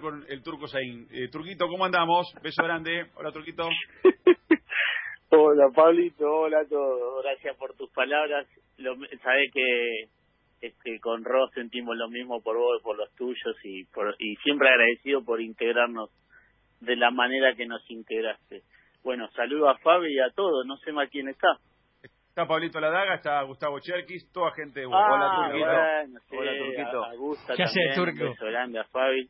[0.00, 1.08] con el Turco Saín.
[1.10, 2.32] Eh, Turquito, ¿cómo andamos?
[2.40, 3.06] Beso grande.
[3.16, 3.68] Hola, Turquito.
[5.30, 6.24] hola, Pablito.
[6.24, 7.24] Hola a todos.
[7.24, 8.46] Gracias por tus palabras.
[8.78, 10.04] Lo, sabés que
[10.60, 14.68] este, con Ross sentimos lo mismo por vos, por los tuyos y, por, y siempre
[14.68, 16.10] agradecido por integrarnos
[16.80, 18.62] de la manera que nos integraste.
[19.02, 20.64] Bueno, saludo a Fabi y a todos.
[20.64, 21.58] No sé más quién está.
[22.28, 24.84] Está Pablito Ladaga, está Gustavo Cherkis, toda gente.
[24.84, 26.38] Ah, hola, Turquito.
[26.38, 27.04] hola, Turquito.
[27.04, 28.24] A, ¿Qué hace, Turco?
[28.24, 29.28] Un beso grande a Fabi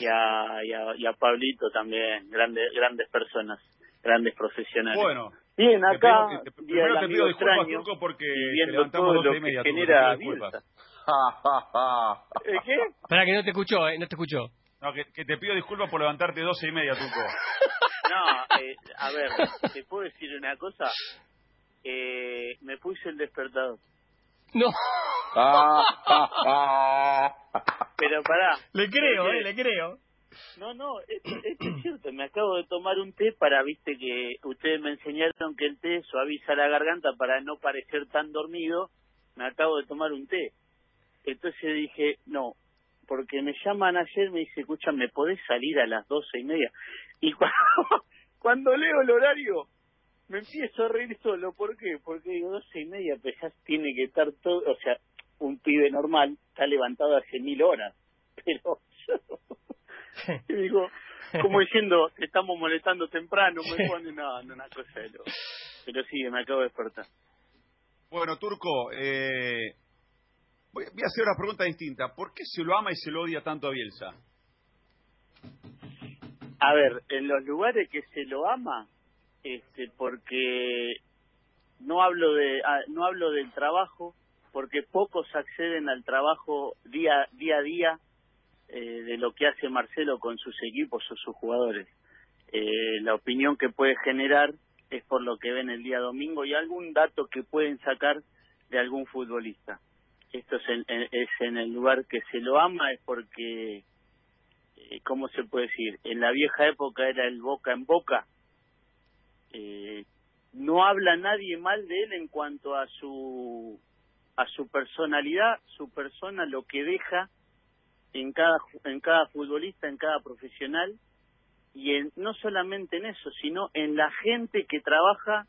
[0.00, 0.64] y a,
[0.96, 3.58] y a, Pablito también, grandes grandes personas,
[4.02, 5.02] grances profesionales.
[5.02, 5.30] Bueno.
[5.56, 8.24] Bien, acá, te pido, primero te pido disculpas, Turco, porque
[8.66, 10.64] levantamos dos y media, que genera disculpas.
[12.44, 12.76] ¿Eh, ¿Qué?
[13.02, 14.48] Espera, que no te escuchó, eh, no te escuchó.
[14.80, 17.20] No, que, que, te pido disculpas por levantarte doce y media, Turco.
[18.04, 19.30] No, eh, a ver,
[19.72, 20.90] ¿te puedo decir una cosa?
[21.82, 23.78] Eh, me puse el despertador.
[24.52, 24.66] No.
[28.08, 28.58] Pero pará.
[28.72, 29.98] Le creo, eh, le creo.
[30.58, 32.12] No, no, esto, es cierto.
[32.12, 36.02] Me acabo de tomar un té para, viste, que ustedes me enseñaron que el té
[36.02, 38.90] suaviza la garganta para no parecer tan dormido.
[39.36, 40.52] Me acabo de tomar un té.
[41.24, 42.54] Entonces dije, no,
[43.06, 46.70] porque me llaman ayer, me dice, escucha, ¿me podés salir a las doce y media?
[47.20, 48.04] Y cuando,
[48.38, 49.68] cuando leo el horario,
[50.28, 51.52] me empiezo a reír solo.
[51.54, 51.98] ¿Por qué?
[52.04, 54.98] Porque digo, doce y media, pues ya tiene que estar todo, o sea,
[55.38, 57.94] un pibe normal está levantado hace mil horas.
[58.44, 58.80] Pero
[60.48, 60.88] yo digo,
[61.42, 65.24] como diciendo, estamos molestando temprano, me pone no, no, una cosa de lo...
[65.84, 67.06] Pero sí, me acabo de despertar.
[68.10, 69.74] Bueno, Turco, eh,
[70.72, 72.14] voy, voy a hacer una pregunta distinta.
[72.14, 74.14] ¿Por qué se lo ama y se lo odia tanto a Bielsa?
[76.60, 78.88] A ver, en los lugares que se lo ama,
[79.42, 80.94] este, porque
[81.80, 84.14] no hablo de ah, no hablo del trabajo,
[84.54, 87.98] porque pocos acceden al trabajo día día a día
[88.68, 91.88] eh, de lo que hace Marcelo con sus equipos o sus jugadores.
[92.52, 94.54] Eh, la opinión que puede generar
[94.90, 98.22] es por lo que ven el día domingo y algún dato que pueden sacar
[98.70, 99.80] de algún futbolista.
[100.32, 103.78] Esto es en, es en el lugar que se lo ama, es porque,
[104.76, 105.98] eh, ¿cómo se puede decir?
[106.04, 108.24] En la vieja época era el boca en boca.
[109.52, 110.04] Eh,
[110.52, 113.80] no habla nadie mal de él en cuanto a su
[114.36, 117.28] a su personalidad, su persona, lo que deja
[118.12, 120.94] en cada en cada futbolista, en cada profesional
[121.74, 125.46] y en, no solamente en eso, sino en la gente que trabaja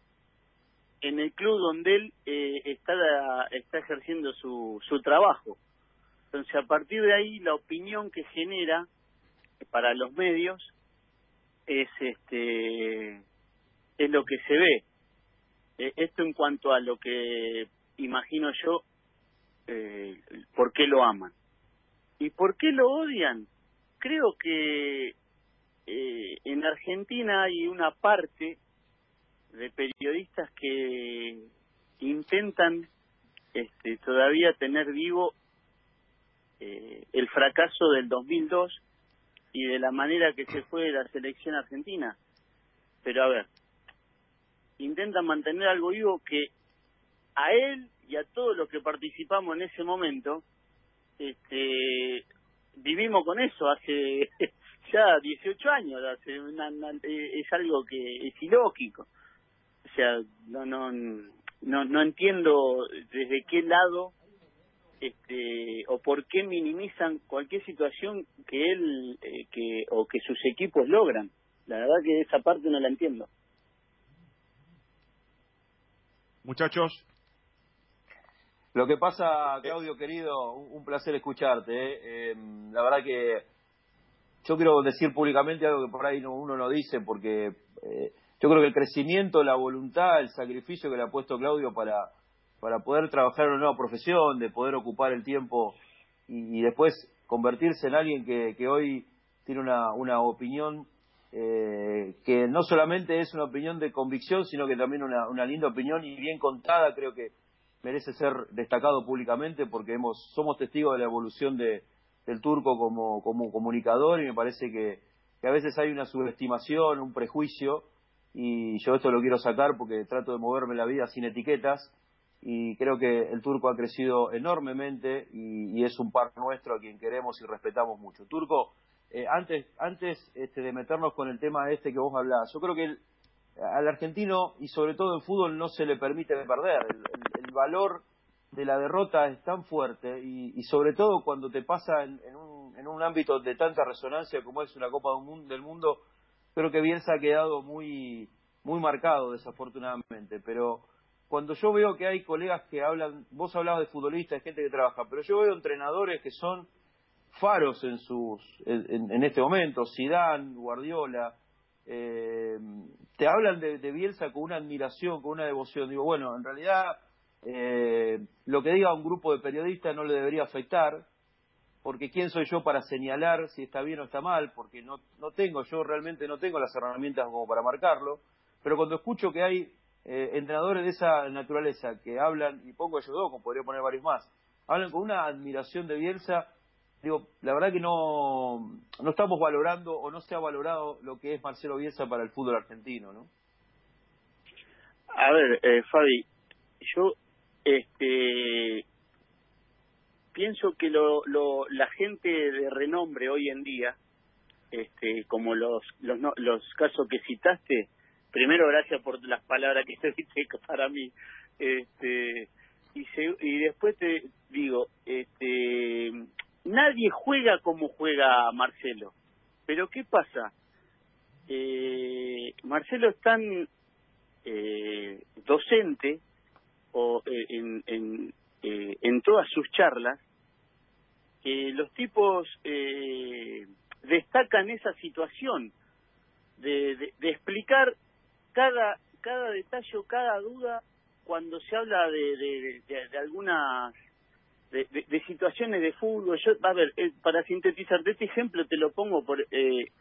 [1.01, 2.94] en el club donde él eh, está
[3.51, 5.57] está ejerciendo su su trabajo.
[6.25, 8.88] Entonces, a partir de ahí la opinión que genera
[9.72, 10.62] para los medios
[11.67, 13.22] es este
[13.97, 14.84] es lo que se ve.
[15.78, 17.67] Eh, esto en cuanto a lo que
[17.97, 18.83] imagino yo,
[19.67, 20.19] eh,
[20.56, 21.31] por qué lo aman.
[22.19, 23.47] ¿Y por qué lo odian?
[24.00, 25.16] Creo que
[25.88, 28.57] eh, en Argentina hay una parte
[29.53, 31.39] de periodistas que
[32.00, 32.88] intentan
[33.53, 35.34] este, todavía tener vivo
[36.59, 38.81] eh, el fracaso del 2002
[39.53, 42.17] y de la manera que se fue la selección argentina.
[43.03, 43.45] Pero a ver,
[44.78, 46.47] intentan mantener algo vivo que
[47.35, 50.44] a él y a todos los que participamos en ese momento,
[51.19, 52.25] este,
[52.75, 54.29] vivimos con eso hace
[54.94, 59.07] ya 18 años, hace eh, es algo que es ilógico.
[59.85, 64.13] O sea, no, no, no, no entiendo desde qué lado
[65.02, 70.88] este, o por qué minimizan cualquier situación que él eh, que o que sus equipos
[70.88, 71.29] logran.
[71.67, 73.28] La verdad que esa parte no la entiendo.
[76.44, 77.06] Muchachos.
[78.75, 81.71] Lo que pasa, Claudio querido, un placer escucharte.
[81.71, 82.31] ¿eh?
[82.31, 83.43] Em, la verdad que
[84.43, 88.59] yo quiero decir públicamente algo que por ahí uno no dice, porque eh, yo creo
[88.59, 92.09] que el crecimiento, la voluntad, el sacrificio que le ha puesto Claudio para,
[92.59, 95.73] para poder trabajar en una nueva profesión, de poder ocupar el tiempo
[96.27, 96.93] y, después
[97.27, 99.07] convertirse en alguien que, que hoy
[99.45, 100.85] tiene una, una opinión
[101.31, 105.69] eh, que no solamente es una opinión de convicción, sino que también una, una linda
[105.69, 107.29] opinión y bien contada, creo que
[107.85, 111.84] merece ser destacado públicamente porque hemos, somos testigos de la evolución de,
[112.26, 115.03] del turco como, como comunicador y me parece que,
[115.47, 117.84] a veces hay una subestimación, un prejuicio
[118.34, 121.93] y yo esto lo quiero sacar porque trato de moverme la vida sin etiquetas
[122.41, 126.97] y creo que el turco ha crecido enormemente y, es un par nuestro a quien
[126.97, 128.26] queremos y respetamos mucho.
[128.26, 128.73] Turco,
[129.11, 132.73] eh, antes, antes este, de meternos con el tema este que vos hablás, yo creo
[132.73, 132.96] que
[133.61, 136.85] al argentino y sobre todo en fútbol no se le permite perder.
[137.13, 138.03] El, valor
[138.52, 142.19] de la derrota es tan fuerte y, sobre todo cuando te pasa en,
[142.78, 145.09] en un ámbito de tanta resonancia como es una Copa
[145.47, 145.99] del Mundo,
[146.53, 148.29] creo que Bielsa ha quedado muy,
[148.63, 150.81] muy marcado desafortunadamente, pero
[151.28, 155.03] cuando yo veo que hay colegas que hablan, vos hablabas de futbolistas, gente que trabaja,
[155.09, 156.67] pero yo veo entrenadores que son
[157.40, 161.35] faros en sus en, este momento, Zidane, Guardiola,
[161.85, 162.58] eh,
[163.17, 165.90] te hablan de, Bielsa con una admiración, con una devoción.
[165.90, 166.97] Digo, bueno, en realidad
[167.43, 171.05] eh, lo que diga un grupo de periodistas no le debería afectar,
[171.84, 175.32] porque quién soy yo para señalar si está bien o está mal, porque no, no
[175.32, 178.22] tengo, yo realmente no tengo las herramientas como para marcarlo,
[178.64, 179.72] pero cuando escucho que hay
[180.03, 184.28] eh, entrenadores de esa naturaleza que hablan, y pongo dos, como podría poner varios más,
[184.67, 186.47] hablan con una admiración de Bielsa,
[187.05, 191.35] digo, la verdad que no, no estamos valorando o no se ha valorado lo que
[191.35, 193.28] es Marcelo Bielsa para el fútbol argentino, ¿no?
[195.09, 196.25] A ver, eh, Fabi,
[196.96, 197.13] yo
[197.63, 198.85] este
[200.34, 203.96] pienso que lo, lo, la gente de renombre hoy en día,
[204.72, 207.87] este, como los, los, los casos que citaste,
[208.31, 211.11] primero gracias por las palabras que te diste para mí,
[211.59, 212.49] este,
[212.96, 213.05] y,
[213.41, 216.11] y después te digo, este,
[216.66, 219.14] nadie juega como juega Marcelo,
[219.66, 220.52] pero ¿qué pasa?
[221.47, 223.67] Eh, Marcelo es tan
[224.46, 226.20] eh, docente
[226.91, 228.34] o eh, en, en,
[228.64, 230.20] eh, en todas sus charlas
[231.44, 233.67] que los tipos eh,
[234.03, 235.72] destacan esa situación
[236.58, 237.94] de, de, explicar
[238.53, 240.82] cada cada detalle o cada duda
[241.26, 243.94] cuando se habla de, de, de algunas
[244.83, 246.39] de, de, situaciones de fútbol.
[246.43, 249.91] Yo, a ver, para sintetizar de este ejemplo te lo pongo por eh,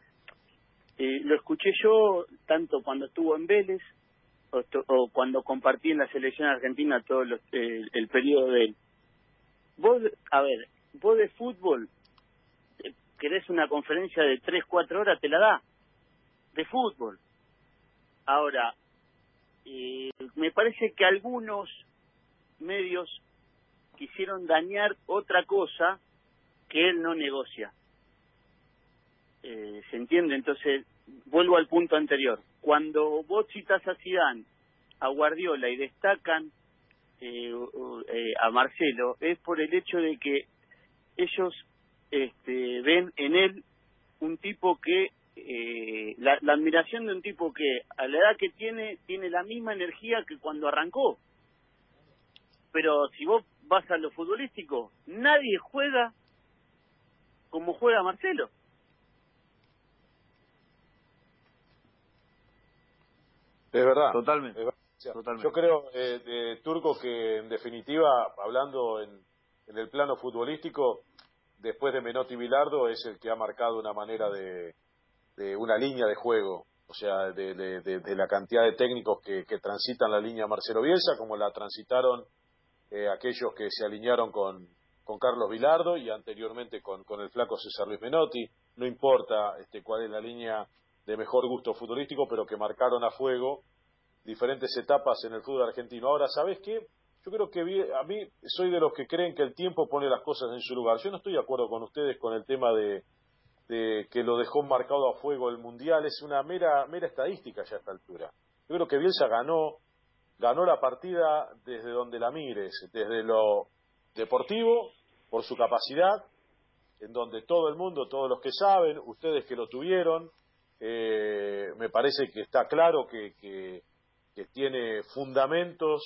[0.97, 3.81] eh, lo escuché yo tanto cuando estuvo en Vélez
[4.51, 8.75] o, cuando compartí en la selección argentina todo el periodo de él.
[9.77, 10.01] Vos,
[10.31, 11.89] a ver, vos de fútbol
[12.83, 15.61] eh, querés una conferencia de 3, 4 horas, te la da.
[16.53, 17.19] De fútbol.
[18.25, 18.73] Ahora,
[19.65, 21.69] eh, me parece que algunos
[22.59, 23.21] medios
[23.95, 25.99] quisieron dañar otra cosa
[26.69, 27.71] que él no negocia.
[29.43, 30.35] Eh, ¿Se entiende?
[30.35, 30.85] Entonces,
[31.25, 32.39] vuelvo al punto anterior.
[32.61, 34.43] Cuando vos citas a Zidane,
[34.99, 36.51] a Guardiola y destacan
[37.21, 37.53] eh,
[38.09, 40.45] eh, a Marcelo, es por el hecho de que
[41.17, 41.53] ellos
[42.11, 43.63] este, ven en él
[44.19, 48.49] un tipo que eh, la, la, admiración de un tipo que a la edad que
[48.49, 51.19] tiene tiene la misma energía que cuando arrancó
[52.71, 56.13] pero si vos vas a lo futbolístico nadie juega
[57.49, 58.49] como juega Marcelo
[63.75, 64.13] Es verdad.
[64.13, 64.65] Totalmente.
[65.43, 69.19] Yo creo, eh, Turco, que en definitiva, hablando en,
[69.67, 71.01] el plano futbolístico,
[71.59, 74.73] después de Menotti Bilardo, es el que ha marcado una manera de,
[75.57, 76.67] una línea de juego.
[76.87, 81.51] O sea, de, la cantidad de técnicos que, transitan la línea Marcelo Bielsa, como la
[81.51, 82.23] transitaron
[82.95, 84.69] eh, aquellos que se alinearon con,
[85.03, 88.47] con Carlos Vilardo y anteriormente con, con el flaco César Luis Menotti.
[88.77, 90.65] No importa este, cuál es la línea
[91.05, 93.63] de mejor gusto futbolístico, pero que marcaron a fuego
[94.23, 96.07] diferentes etapas en el fútbol argentino.
[96.07, 96.87] Ahora, ¿sabes qué?
[97.25, 100.21] Yo creo que a mí soy de los que creen que el tiempo pone las
[100.21, 100.97] cosas en su lugar.
[101.03, 103.03] Yo no estoy de acuerdo con ustedes con el tema de,
[103.67, 106.05] que lo dejó marcado a fuego el Mundial.
[106.05, 108.31] Es una mera, mera estadística ya a esta altura.
[108.69, 109.79] Yo creo que Bielsa ganó,
[110.37, 113.67] ganó la partida desde donde la mires, desde lo
[114.15, 114.91] deportivo,
[115.29, 116.23] por su capacidad,
[117.01, 120.29] en donde todo el mundo, todos los que saben, ustedes que lo tuvieron,
[120.79, 123.81] eh, me parece que está claro que, que,
[124.53, 126.01] tiene fundamentos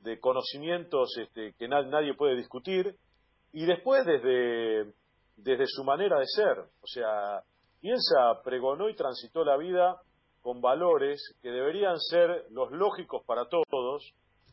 [0.00, 2.96] de conocimientos este, que nadie puede discutir,
[3.52, 4.92] y después desde,
[5.36, 7.42] desde su manera de ser, o sea,
[7.80, 9.96] piensa, pregonó y transitó la vida
[10.42, 14.12] con valores que deberían ser los lógicos para todos,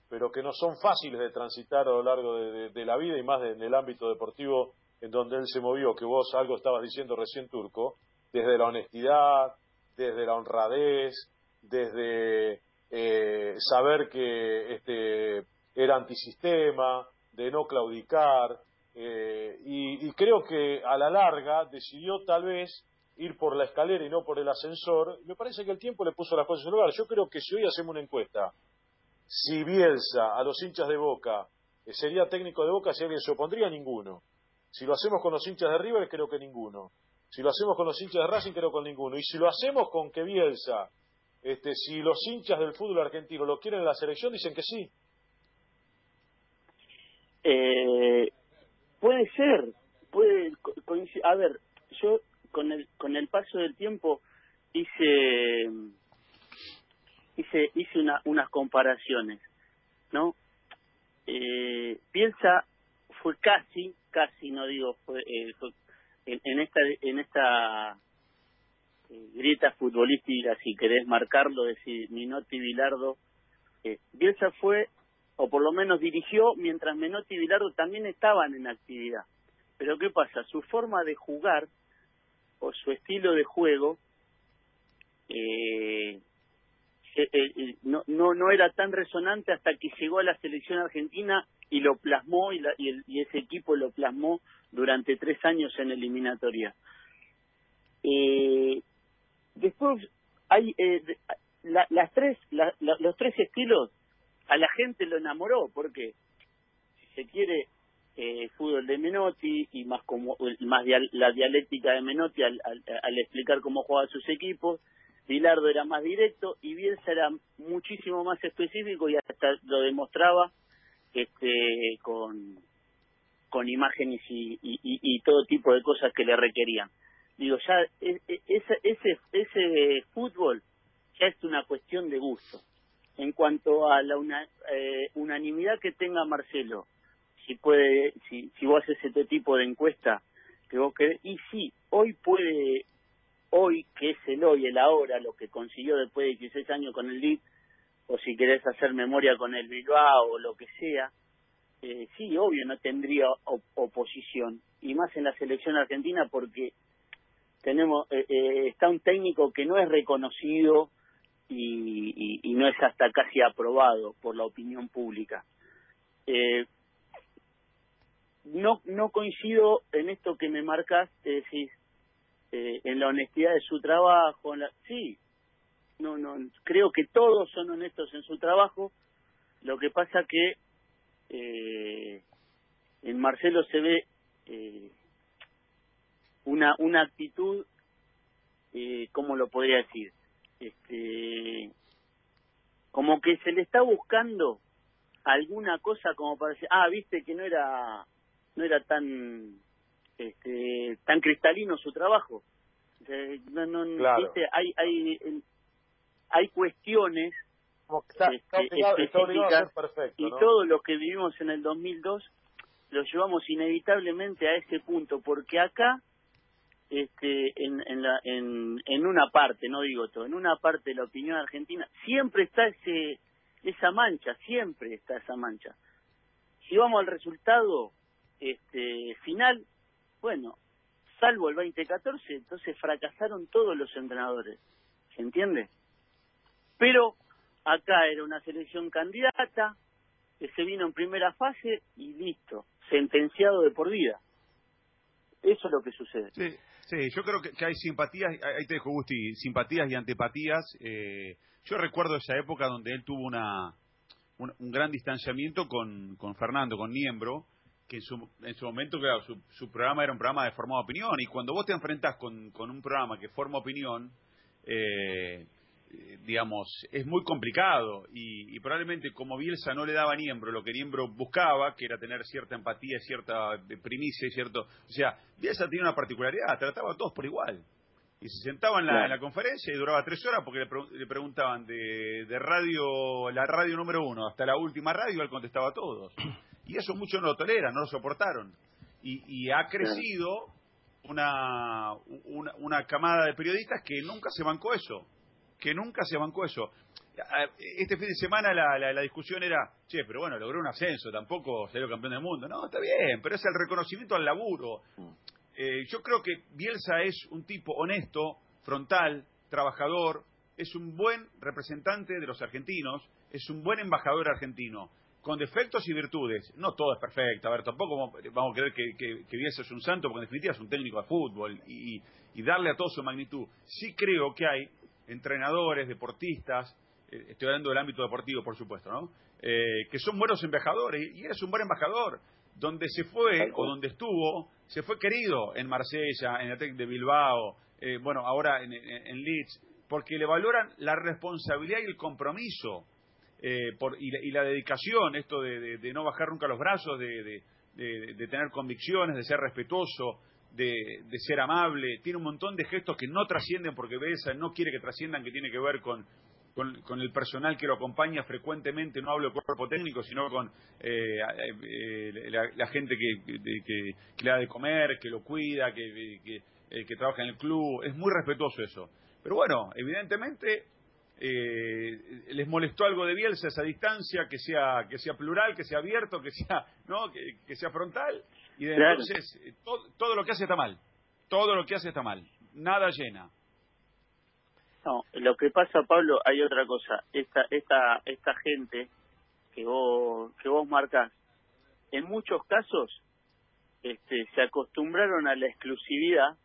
[0.09, 3.41] pero que no son fáciles de transitar a lo largo de, la vida y más
[3.43, 7.49] en el ámbito deportivo en donde él se movió, que vos algo estabas diciendo recién
[7.49, 7.95] turco,
[8.31, 9.53] desde la honestidad,
[9.97, 11.13] desde la honradez,
[11.61, 18.57] desde eh, saber que este era antisistema, de no claudicar,
[18.97, 22.71] eh, y, creo que a la larga decidió tal vez
[23.17, 25.19] ir por la escalera y no por el ascensor.
[25.25, 26.91] Me parece que el tiempo le puso las cosas en su lugar.
[26.91, 28.51] Yo creo que si hoy hacemos una encuesta,
[29.27, 31.47] si Bielsa a los hinchas de Boca
[31.85, 34.21] eh, sería técnico de Boca, si alguien se opondría, ninguno.
[34.71, 36.91] Si lo hacemos con los hinchas de River, creo que ninguno.
[37.29, 39.17] Si lo hacemos con los hinchas de Racing, creo con ninguno.
[39.17, 40.89] Y si lo hacemos con que Bielsa,
[41.41, 44.89] este, si los hinchas del fútbol argentino lo quieren en la selección, dicen que sí.
[47.43, 48.29] Eh,
[48.99, 49.73] puede ser,
[50.11, 50.51] puede
[51.23, 51.59] A ver,
[52.01, 52.19] yo
[52.55, 54.21] con el con el paso del tiempo
[54.71, 55.69] hice
[57.35, 59.41] hice hice una, unas comparaciones,
[60.13, 60.35] ¿no?
[61.27, 62.63] Eh, piensa
[63.21, 65.53] fue casi casi no digo fue, eh,
[66.27, 67.97] en, en esta en esta
[69.09, 73.17] eh, grieta futbolística si querés marcarlo decir Minotti Bilardo
[73.83, 74.87] eh, Bielsa fue
[75.35, 79.23] o por lo menos dirigió mientras Menotti y Bilardo también estaban en actividad
[79.77, 81.67] pero qué pasa su forma de jugar
[82.73, 83.97] su estilo de juego
[85.29, 86.19] eh,
[87.15, 91.47] eh, eh, no, no no era tan resonante hasta que llegó a la selección argentina
[91.69, 94.41] y lo plasmó y, la, y, el, y ese equipo lo plasmó
[94.71, 96.75] durante tres años en eliminatoria.
[98.03, 98.81] Eh,
[99.55, 100.07] después
[100.49, 101.17] hay eh,
[101.63, 103.91] la, las tres la, los tres estilos
[104.47, 106.13] a la gente lo enamoró porque
[106.99, 107.67] si se quiere
[108.17, 113.59] eh, fútbol de Menotti y más como más la dialéctica de Menotti al, al, explicar
[113.59, 114.79] cómo jugaban sus equipos.
[115.27, 120.51] Bilardo era más directo y Bielsa era muchísimo más específico y hasta lo demostraba
[121.13, 122.59] este con
[123.49, 126.89] con imágenes y, y, todo tipo de cosas que le requerían.
[127.37, 130.61] Digo ya ese ese ese fútbol
[131.19, 132.61] ya es una cuestión de gusto.
[133.17, 134.43] En cuanto a la una,
[134.73, 136.85] eh, unanimidad que tenga Marcelo
[137.45, 140.21] si puede si si vos haces este tipo de encuesta
[140.69, 142.85] que vos querés y sí hoy puede
[143.51, 147.09] hoy que es el hoy el ahora lo que consiguió después de 16 años con
[147.09, 147.39] el LID
[148.07, 151.11] o si querés hacer memoria con el Bilbao o lo que sea
[151.81, 156.73] eh, sí, obvio, no tendría op oposición, y más en la selección argentina porque
[157.61, 160.89] tenemos eh, eh, está un técnico que no es reconocido
[161.47, 165.43] y, y, y, no es hasta casi aprobado por la opinión pública.
[166.25, 166.65] Eh,
[168.45, 171.69] no no coincido en esto que me marcas, decir,
[172.51, 174.53] eh, en la honestidad de su trabajo.
[174.53, 175.17] En la, sí,
[175.99, 178.91] no no creo que todos son honestos en su trabajo.
[179.61, 180.53] Lo que pasa que
[181.29, 182.23] eh,
[183.01, 184.05] en Marcelo se ve
[184.47, 184.91] eh,
[186.45, 187.65] una una actitud
[188.73, 190.11] eh, cómo lo podría decir
[190.59, 191.71] este
[192.91, 194.59] como que se le está buscando
[195.23, 198.05] alguna cosa como para decir ah viste que no era
[198.55, 199.57] no era tan
[200.17, 202.43] este tan cristalino su trabajo.
[203.51, 204.23] No no claro.
[204.23, 205.41] viste hay hay
[206.29, 207.33] hay cuestiones
[208.09, 212.23] está, está, obligado, está obligado perfecto, y todo lo que vivimos en el 2002
[212.89, 216.01] lo llevamos inevitablemente a ese punto porque acá
[216.89, 220.95] este en en, la, en en una parte no digo todo en una parte de
[220.95, 223.19] la opinión argentina siempre está ese
[223.63, 225.75] esa mancha siempre está esa mancha.
[226.67, 227.91] Si vamos al resultado
[228.39, 229.65] este final
[230.21, 230.57] bueno
[231.19, 234.59] salvo el 2014 entonces fracasaron todos los entrenadores
[235.15, 235.69] se entiende
[236.77, 237.15] pero
[237.63, 239.75] acá era una selección candidata
[240.39, 244.19] que se vino en primera fase y listo, sentenciado de por vida.
[245.41, 246.31] Eso es lo que sucede.
[246.31, 250.65] Sí, sí yo creo que, hay simpatías, ahí te dejo Gusti, simpatías y antipatías.
[250.79, 253.73] Eh, yo recuerdo esa época donde él tuvo una,
[254.37, 257.45] un, un gran distanciamiento con, con Fernando, con Niembro,
[257.87, 260.81] que en su, en su momento, claro, su, su programa era un programa de formada
[260.81, 264.11] opinión, y cuando vos te enfrentás con, con un programa que forma opinión,
[264.63, 265.45] eh,
[266.25, 270.63] digamos, es muy complicado y, y, probablemente como Bielsa no le daba a Niembro lo
[270.63, 273.51] que Niembro buscaba, que era tener cierta empatía, cierta
[273.81, 277.63] primicia, cierto, o sea, Bielsa tenía una particularidad, trataba a todos por igual.
[278.21, 279.05] Y se sentaba en la, claro.
[279.05, 283.29] en la conferencia y duraba tres horas porque le, pre le, preguntaban de, de radio,
[283.29, 286.13] la radio número uno hasta la última radio, él contestaba a todos.
[286.65, 288.53] Y eso muchos no lo toleran, no lo soportaron.
[289.03, 290.47] Y, y ha crecido
[291.03, 291.93] una,
[292.25, 295.05] una, una camada de periodistas que nunca se bancó eso
[295.59, 296.71] que nunca se bancó eso.
[297.57, 301.11] Este fin de semana la, la, la, discusión era, che, pero bueno, logró un ascenso,
[301.11, 302.47] tampoco salió campeón del mundo.
[302.47, 304.81] No, está bien, pero es el reconocimiento al laburo.
[305.55, 310.23] Eh, yo creo que Bielsa es un tipo honesto, frontal, trabajador,
[310.57, 314.89] es un buen representante de los argentinos, es un buen embajador argentino,
[315.25, 316.53] con defectos y virtudes.
[316.55, 319.71] No todo es perfecto, a ver, tampoco vamos a creer que, que, que Bielsa es
[319.71, 321.99] un santo, porque en definitiva es un técnico de fútbol y,
[322.35, 323.47] y darle a todo su magnitud.
[323.65, 324.69] Sí creo que hay
[325.07, 326.71] entrenadores, deportistas,
[327.11, 329.09] eh, estoy hablando del ámbito deportivo, por supuesto, ¿no?
[329.41, 332.19] Eh, que son buenos embajadores, y eres un buen embajador.
[332.57, 336.85] Donde se fue o donde estuvo, se fue querido en Marsella, en el TEC de
[336.85, 341.97] Bilbao, eh, bueno, ahora en, en, en, Leeds, porque le valoran la responsabilidad y el
[341.97, 342.85] compromiso
[343.47, 346.97] eh, por, y, la, y, la, dedicación, esto de, de, no bajar nunca los brazos,
[346.97, 347.43] de,
[347.75, 350.19] de tener convicciones, de ser respetuoso,
[350.55, 354.51] de, de ser amable, tiene un montón de gestos que no trascienden porque Bielsa no
[354.51, 356.07] quiere que trasciendan, que tiene que ver con,
[356.55, 360.49] con, el personal que lo acompaña frecuentemente, no hablo de cuerpo técnico, sino con
[360.79, 361.19] eh,
[361.61, 365.71] eh, la, la, gente que, de, que, que, le da de comer, que lo cuida,
[365.71, 366.37] que, que,
[366.71, 368.89] eh, que trabaja en el club, es muy respetuoso eso.
[369.21, 370.63] Pero bueno, evidentemente
[371.19, 375.79] eh, les molestó algo de Bielsa esa distancia, que sea que sea plural, que sea
[375.79, 378.23] abierto, que sea no que, que sea frontal
[378.57, 378.91] y Claro.
[378.91, 380.77] entonces eh, todo, todo lo que hace está mal,
[381.29, 383.29] todo lo que hace está mal, nada llena.
[384.85, 387.03] No, lo que pasa, Pablo, hay otra cosa.
[387.11, 388.87] Esta, esta, esta gente
[389.53, 391.11] que vos, que vos marcás,
[391.91, 393.01] en muchos casos,
[393.81, 396.37] este, se acostumbraron a la exclusividad,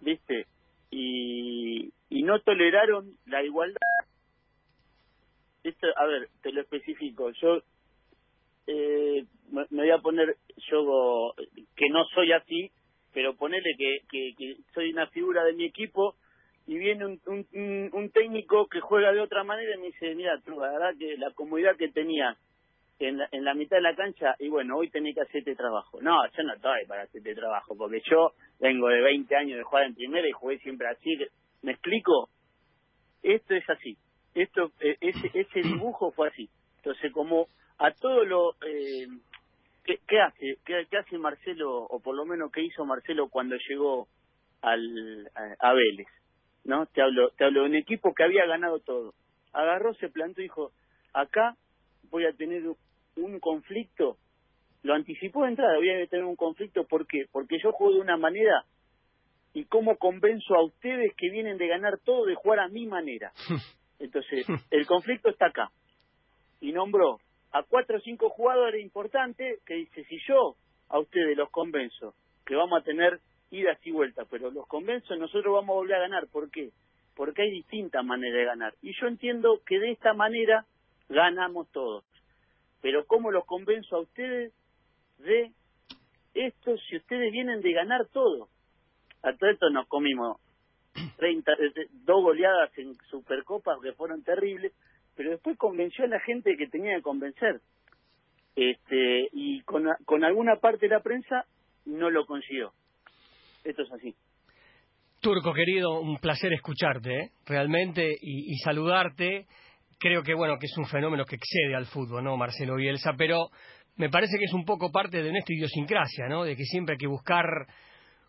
[0.00, 0.46] ¿viste?
[0.90, 3.80] Y, y no toleraron la igualdad.
[5.64, 7.30] Esto, a ver, te lo especifico.
[7.32, 7.62] Yo
[8.66, 10.36] eh, me voy a poner,
[10.70, 11.34] yo
[11.76, 12.70] que no soy así,
[13.12, 16.16] pero ponele que, que, que soy una figura de mi equipo
[16.66, 20.40] y viene un, un, un- técnico que juega de otra manera y me dice, mira,
[20.44, 22.36] tú, la verdad que la comodidad que tenía
[22.98, 25.56] en la, en la mitad de la cancha, y bueno, hoy tenés que hacer este
[25.56, 26.00] trabajo.
[26.02, 29.64] No, yo no estoy para hacer este trabajo, porque yo vengo de 20 años de
[29.64, 31.16] jugar en primera y jugué siempre así.
[31.62, 32.28] ¿Me explico?
[33.22, 33.96] Esto es así.
[34.34, 36.48] Esto, eh, ese, ese dibujo fue así.
[36.78, 37.48] Entonces, como
[37.78, 38.52] a todo lo...
[38.66, 39.06] Eh,
[39.84, 40.58] ¿qué, hace?
[40.64, 44.06] ¿Qué, hace Marcelo, o por lo menos qué hizo Marcelo cuando llegó
[44.62, 46.08] al, a, a Vélez?
[46.68, 46.86] ¿no?
[46.86, 49.14] Te hablo, te hablo de un equipo que había ganado todo.
[49.52, 50.70] Agarró, se plantó y dijo,
[51.14, 51.56] acá
[52.10, 52.62] voy a tener
[53.16, 54.18] un conflicto.
[54.82, 56.84] Lo anticipó de entrada, voy a tener un conflicto.
[56.84, 57.24] ¿Por qué?
[57.32, 58.64] Porque yo juego de una manera
[59.58, 63.32] y cómo convenzo a ustedes que vienen de ganar todo de jugar a mi manera.
[63.98, 65.72] Entonces, el conflicto está acá.
[66.60, 67.18] Y nombró
[67.50, 70.54] a cuatro o cinco jugadores importantes que dice, si yo
[70.88, 72.14] a ustedes los convenzo
[72.46, 73.18] que vamos a tener
[73.50, 76.28] idas y vueltas, pero los convenzo, nosotros vamos a volver a ganar.
[76.28, 76.70] ¿Por qué?
[77.16, 78.74] Porque hay distintas maneras de ganar.
[78.80, 80.66] Y yo entiendo que de esta manera
[81.08, 82.04] ganamos todos.
[82.80, 84.52] Pero ¿cómo los convenzo a ustedes
[85.18, 85.50] de
[86.34, 88.48] esto si ustedes vienen de ganar todo?
[89.22, 90.40] A todo esto nos comimos
[91.16, 94.72] 30, eh, dos goleadas en Supercopas que fueron terribles,
[95.16, 97.60] pero después convenció a la gente que tenía que convencer.
[98.56, 101.44] Este, y con, con alguna parte de la prensa
[101.86, 102.72] no lo consiguió.
[103.64, 104.14] Esto es así.
[105.20, 107.30] Turco, querido, un placer escucharte, ¿eh?
[107.46, 109.46] realmente, y, y saludarte.
[109.98, 113.14] Creo que, bueno, que es un fenómeno que excede al fútbol, ¿no, Marcelo Bielsa?
[113.18, 113.48] Pero
[113.96, 116.44] me parece que es un poco parte de nuestra idiosincrasia, ¿no?
[116.44, 117.44] De que siempre hay que buscar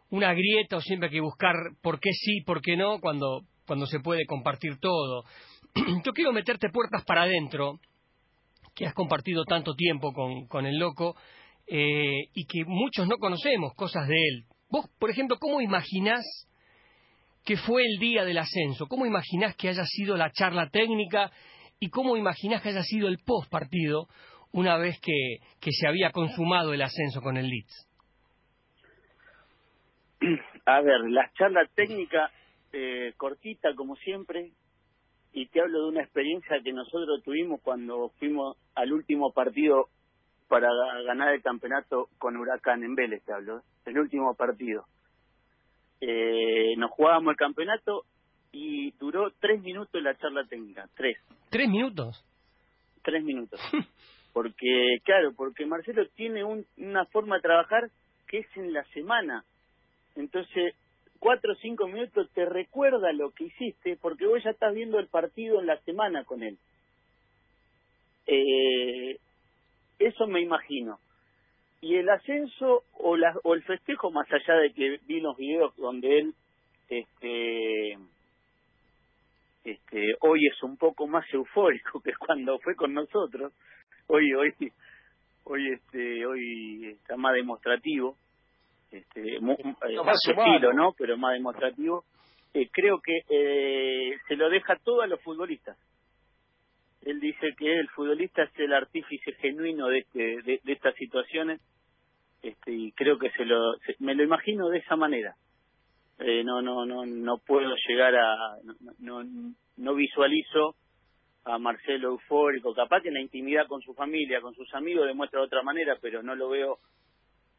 [0.09, 3.85] una grieta o siempre hay que buscar por qué sí, por qué no, cuando, cuando
[3.85, 5.23] se puede compartir todo.
[6.03, 7.79] Yo quiero meterte puertas para adentro,
[8.75, 11.15] que has compartido tanto tiempo con, con el loco,
[11.67, 14.45] eh, y que muchos no conocemos cosas de él.
[14.69, 16.25] Vos, por ejemplo, ¿cómo imaginás
[17.45, 18.87] que fue el día del ascenso?
[18.87, 21.31] ¿Cómo imaginás que haya sido la charla técnica
[21.79, 24.07] y cómo imaginás que haya sido el post partido
[24.51, 27.88] una vez que, que se había consumado el ascenso con el Leeds?
[30.65, 32.29] A ver, la charla técnica
[32.73, 34.51] eh, cortita como siempre
[35.33, 39.87] y te hablo de una experiencia que nosotros tuvimos cuando fuimos al último partido
[40.47, 40.67] para
[41.05, 44.85] ganar el campeonato con Huracán en Vélez, te hablo, el último partido.
[46.01, 48.03] Eh, nos jugábamos el campeonato
[48.51, 51.17] y duró tres minutos la charla técnica, tres,
[51.49, 52.25] ¿Tres minutos?
[53.03, 53.59] tres minutos.
[54.33, 57.89] Porque, claro, porque Marcelo tiene un- una forma de trabajar
[58.27, 59.43] que es en la semana.
[60.19, 60.75] Entonces,
[61.19, 65.07] cuatro o cinco minutos te recuerda lo que hiciste porque vos ya estás viendo el
[65.07, 66.57] partido en la semana con él.
[68.27, 69.17] Eh,
[69.97, 70.99] eso me imagino.
[71.81, 75.75] Y el ascenso o, la, o el festejo, más allá de que vi los videos
[75.77, 76.33] donde él
[76.89, 77.97] este,
[79.63, 83.53] este, hoy es un poco más eufórico que cuando fue con nosotros.
[84.07, 84.53] Hoy, hoy,
[85.43, 88.17] hoy, este, hoy está más demostrativo,
[88.91, 90.93] este, mu- eh, más a su estilo, ¿no?
[90.97, 92.03] Pero más demostrativo.
[92.53, 95.77] Eh, creo que eh, se lo deja todo a los futbolistas.
[97.03, 101.61] Él dice que el futbolista es el artífice genuino de, este, de, de estas situaciones
[102.41, 105.35] este, y creo que se lo, se- me lo imagino de esa manera.
[106.19, 108.57] Eh, no, no, no, no puedo llegar a,
[108.99, 110.75] no, no, no visualizo
[111.45, 115.39] a Marcelo eufórico, capaz que en la intimidad con su familia, con sus amigos demuestra
[115.39, 116.79] de otra manera, pero no lo veo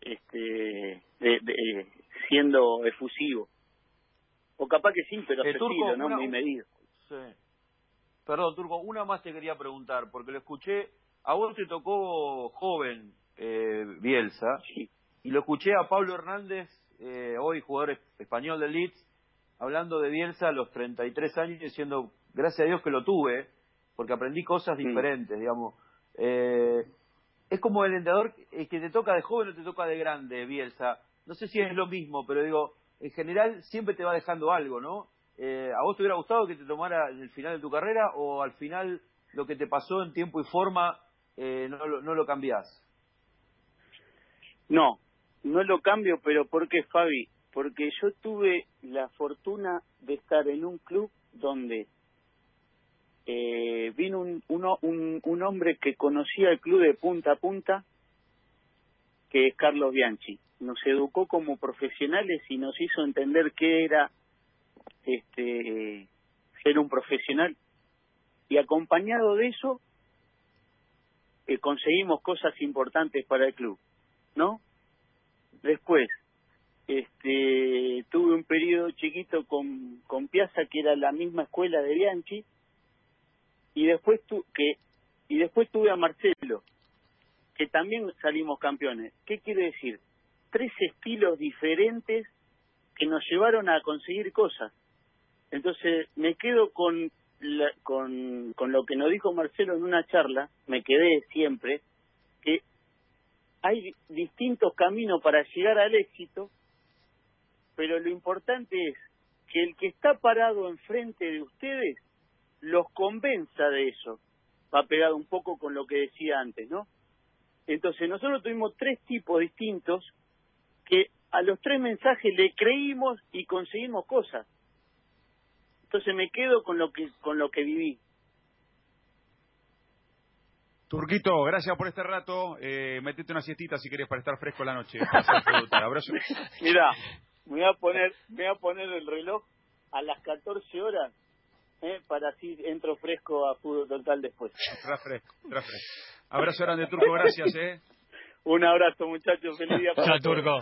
[0.01, 1.87] este de- de-
[2.29, 3.49] siendo efusivo.
[4.57, 6.07] O capaz que sí, pero Eh, a su Turco, estilo, ¿no?
[6.07, 6.65] una- Muy medido.
[7.09, 7.17] Sí.
[8.27, 10.89] Perdón, Turco, una más te quería preguntar, porque lo escuché,
[11.25, 14.91] a vos te tocó joven eh, Bielsa, Sí.
[15.23, 19.07] y lo escuché a Pablo Hernández eh, hoy jugador español del Leeds,
[19.59, 23.49] hablando de Bielsa a los 33 años diciendo, gracias a Dios que lo tuve,
[23.97, 25.75] porque aprendí cosas diferentes, digamos.
[26.19, 26.85] Eh,
[27.61, 30.99] es como el entrenador que te toca de joven o te toca de grande, Bielsa.
[31.27, 34.81] No sé si es lo mismo, pero digo, en general siempre te va dejando algo,
[34.81, 35.09] ¿no?
[35.37, 38.43] Eh, ¿A vos te hubiera gustado que te tomara el final de tu carrera o
[38.43, 39.03] al final
[39.35, 40.99] lo que te pasó en tiempo y forma
[41.37, 42.67] eh, no, lo, no lo cambiás?
[44.71, 44.99] No,
[45.43, 47.29] no lo cambio, pero ¿por qué, Fabi?
[47.53, 51.89] Porque yo tuve la fortuna de estar en un club donde
[53.33, 57.85] eh, vino un, un, un hombre que conocía el club de punta a punta,
[59.31, 60.39] que es Carlos Bianchi.
[60.59, 64.11] Nos educó como profesionales y nos hizo entender qué era
[65.05, 66.09] este
[66.63, 67.57] ser un profesional.
[68.49, 69.81] Y acompañado de eso,
[71.47, 73.79] eh, conseguimos cosas importantes para el club,
[74.35, 74.61] ¿no?
[75.63, 76.09] Después,
[76.89, 82.45] este, tuve un periodo chiquito con, con Piazza, que era la misma escuela de Bianchi,
[83.81, 84.75] y después tu, que
[85.27, 86.63] y después tuve a Marcelo
[87.55, 89.15] que también salimos campeones.
[89.25, 89.99] Qué quiere decir
[90.51, 92.27] tres estilos diferentes
[92.95, 94.71] que nos llevaron a conseguir cosas.
[95.51, 97.11] Entonces me quedo con
[97.83, 101.81] con con lo que nos dijo Marcelo en una charla me quedé siempre
[102.43, 102.61] que
[103.63, 106.51] hay distintos caminos para llegar al éxito
[107.77, 108.99] pero lo importante es
[109.51, 111.97] que el que está parado enfrente de ustedes
[112.61, 114.21] los convenza de eso.
[114.75, 116.87] Va pegado un poco con lo que decía antes, ¿no?
[117.67, 120.05] Entonces nosotros tuvimos tres tipos distintos
[120.85, 124.47] que a los tres mensajes le creímos y conseguimos cosas.
[125.85, 127.99] Entonces me quedo con lo que con lo que viví.
[130.89, 132.57] Turquito, gracias por este rato.
[132.61, 134.99] Eh, metete una siestita si querés para estar fresco la noche.
[135.71, 136.13] Abrazo.
[136.61, 136.91] Mira,
[137.47, 139.45] me voy a poner, me voy a poner el reloj
[139.93, 141.13] a las 14 horas
[141.83, 142.01] ¿eh?
[142.07, 144.53] para así entro fresco a fútbol total después.
[145.03, 145.69] fresco, fresco.
[146.31, 147.55] Abrazo grande, Turco, gracias.
[147.57, 147.81] ¿eh?
[148.45, 149.59] Un abrazo, muchachos.
[149.59, 150.59] Feliz día para Turco.